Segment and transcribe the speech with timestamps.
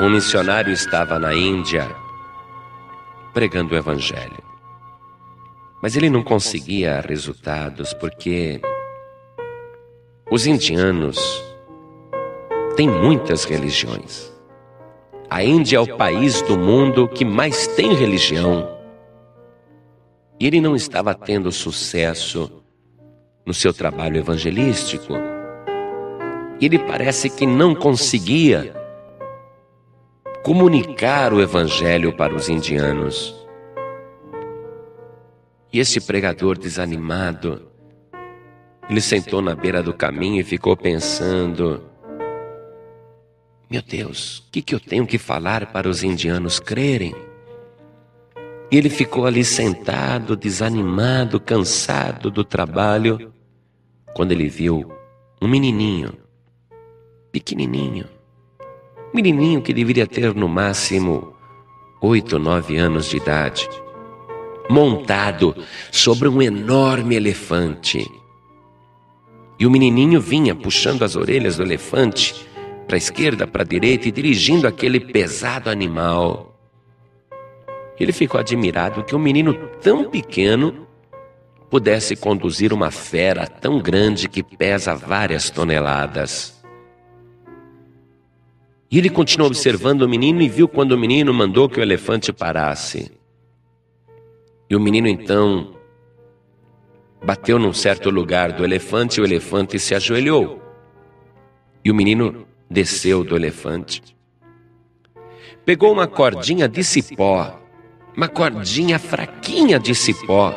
[0.00, 1.94] um missionário estava na Índia
[3.34, 4.42] pregando o Evangelho.
[5.82, 8.62] Mas ele não conseguia resultados porque
[10.30, 11.44] os indianos
[12.76, 14.32] têm muitas religiões.
[15.28, 18.74] A Índia é o país do mundo que mais tem religião.
[20.40, 22.50] E ele não estava tendo sucesso
[23.44, 25.12] no seu trabalho evangelístico.
[26.58, 28.79] Ele parece que não conseguia
[30.42, 33.34] comunicar o evangelho para os indianos.
[35.72, 37.68] E esse pregador desanimado,
[38.88, 41.84] ele sentou na beira do caminho e ficou pensando:
[43.70, 47.14] Meu Deus, o que, que eu tenho que falar para os indianos crerem?
[48.70, 53.32] E ele ficou ali sentado, desanimado, cansado do trabalho,
[54.14, 54.92] quando ele viu
[55.42, 56.12] um menininho,
[57.32, 58.06] pequenininho,
[59.14, 61.34] menininho que deveria ter no máximo
[62.00, 63.68] oito, nove anos de idade,
[64.68, 65.54] montado
[65.90, 68.10] sobre um enorme elefante.
[69.58, 72.46] E o menininho vinha puxando as orelhas do elefante
[72.86, 76.58] para a esquerda, para a direita e dirigindo aquele pesado animal.
[77.98, 80.86] Ele ficou admirado que um menino tão pequeno
[81.68, 86.59] pudesse conduzir uma fera tão grande que pesa várias toneladas.
[88.90, 92.32] E ele continuou observando o menino e viu quando o menino mandou que o elefante
[92.32, 93.12] parasse.
[94.68, 95.76] E o menino então
[97.24, 100.60] bateu num certo lugar do elefante e o elefante se ajoelhou.
[101.84, 104.02] E o menino desceu do elefante.
[105.64, 107.60] Pegou uma cordinha de cipó,
[108.16, 110.52] uma cordinha fraquinha de cipó,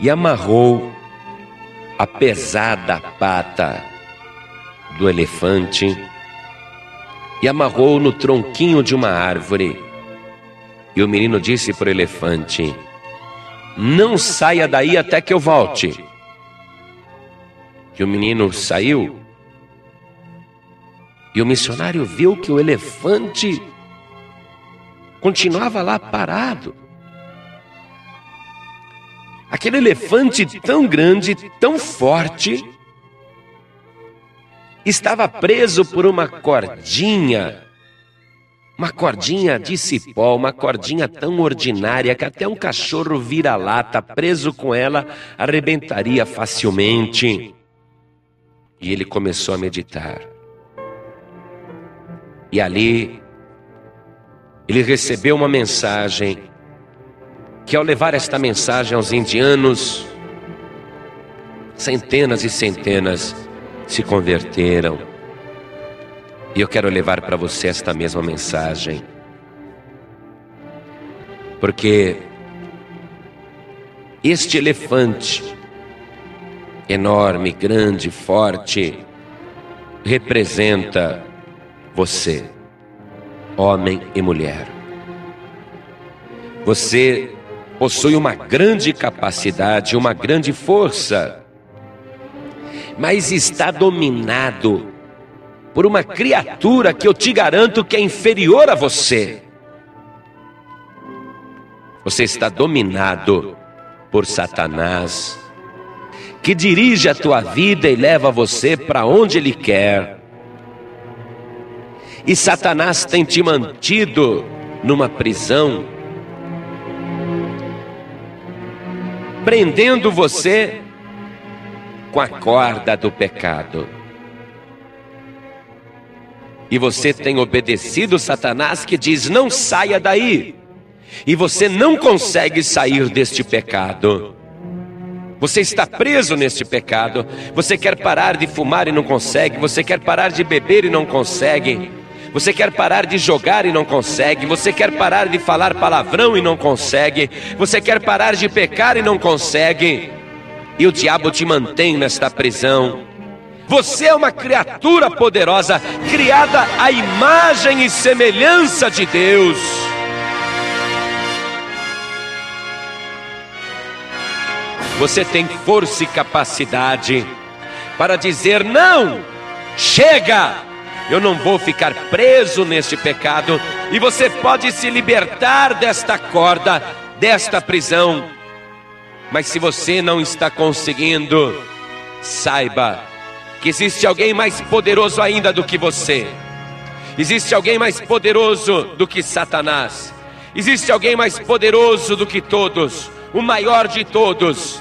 [0.00, 0.90] e amarrou
[1.96, 3.84] a pesada pata
[4.98, 5.96] do elefante
[7.42, 9.80] e amarrou no tronquinho de uma árvore.
[10.96, 12.74] E o menino disse para o elefante:
[13.76, 16.02] Não saia daí até que eu volte.
[17.98, 19.20] E o menino saiu.
[21.34, 23.60] E o missionário viu que o elefante
[25.20, 26.76] continuava lá parado.
[29.50, 32.64] Aquele elefante tão grande, tão forte,
[34.84, 37.62] estava preso por uma cordinha,
[38.76, 44.74] uma cordinha de cipó, uma cordinha tão ordinária que até um cachorro vira-lata preso com
[44.74, 45.06] ela
[45.38, 47.54] arrebentaria facilmente.
[48.80, 50.20] E ele começou a meditar.
[52.52, 53.22] E ali
[54.68, 56.38] ele recebeu uma mensagem
[57.64, 60.06] que ao levar esta mensagem aos indianos,
[61.74, 63.43] centenas e centenas
[63.94, 64.98] se converteram.
[66.52, 69.04] E eu quero levar para você esta mesma mensagem.
[71.60, 72.16] Porque
[74.22, 75.44] este elefante,
[76.88, 78.98] enorme, grande, forte,
[80.04, 81.24] representa
[81.94, 82.50] você,
[83.56, 84.66] homem e mulher.
[86.64, 87.32] Você
[87.78, 91.43] possui uma grande capacidade, uma grande força
[92.98, 94.88] mas está dominado
[95.74, 99.42] por uma criatura que eu te garanto que é inferior a você.
[102.04, 103.56] Você está dominado
[104.10, 105.38] por Satanás,
[106.42, 110.20] que dirige a tua vida e leva você para onde ele quer.
[112.26, 114.44] E Satanás tem te mantido
[114.84, 115.84] numa prisão,
[119.44, 120.83] prendendo você
[122.14, 123.88] com a corda do pecado.
[126.70, 130.54] E você tem obedecido Satanás que diz: não saia daí.
[131.26, 134.34] E você não consegue sair deste pecado.
[135.40, 137.26] Você está preso neste pecado.
[137.52, 139.58] Você quer parar de fumar e não consegue.
[139.58, 141.90] Você quer parar de beber e não consegue.
[142.32, 144.46] Você quer parar de jogar e não consegue.
[144.46, 147.28] Você quer parar de falar palavrão e não consegue.
[147.58, 150.10] Você quer parar de pecar e não consegue
[150.78, 153.04] e o diabo te mantém nesta prisão.
[153.66, 155.80] Você é uma criatura poderosa,
[156.10, 159.58] criada à imagem e semelhança de Deus.
[164.98, 167.26] Você tem força e capacidade
[167.96, 169.20] para dizer: não,
[169.76, 170.54] chega,
[171.10, 173.60] eu não vou ficar preso neste pecado,
[173.90, 176.82] e você pode se libertar desta corda,
[177.18, 178.33] desta prisão
[179.30, 181.60] mas se você não está conseguindo,
[182.22, 183.00] saiba
[183.60, 186.26] que existe alguém mais poderoso ainda do que você.
[187.16, 190.12] Existe alguém mais poderoso do que Satanás.
[190.54, 194.80] Existe alguém mais poderoso do que todos, o maior de todos.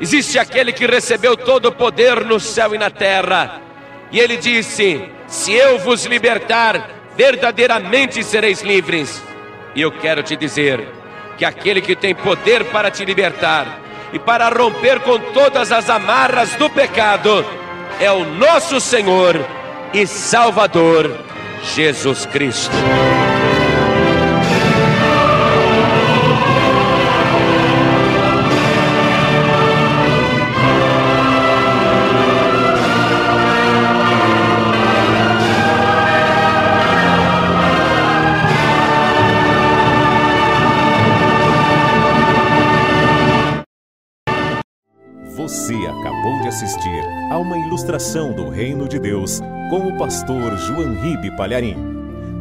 [0.00, 3.60] Existe aquele que recebeu todo o poder no céu e na terra.
[4.10, 9.22] E ele disse: Se eu vos libertar, verdadeiramente sereis livres.
[9.74, 11.01] E eu quero te dizer
[11.42, 13.80] que aquele que tem poder para te libertar
[14.12, 17.44] e para romper com todas as amarras do pecado
[17.98, 19.44] é o nosso Senhor
[19.92, 21.10] e Salvador,
[21.74, 22.76] Jesus Cristo.
[45.42, 49.40] Você acabou de assistir a uma ilustração do Reino de Deus
[49.70, 51.74] com o pastor João Ribe Palharim,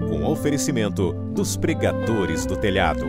[0.07, 3.07] com oferecimento dos pregadores do telhado.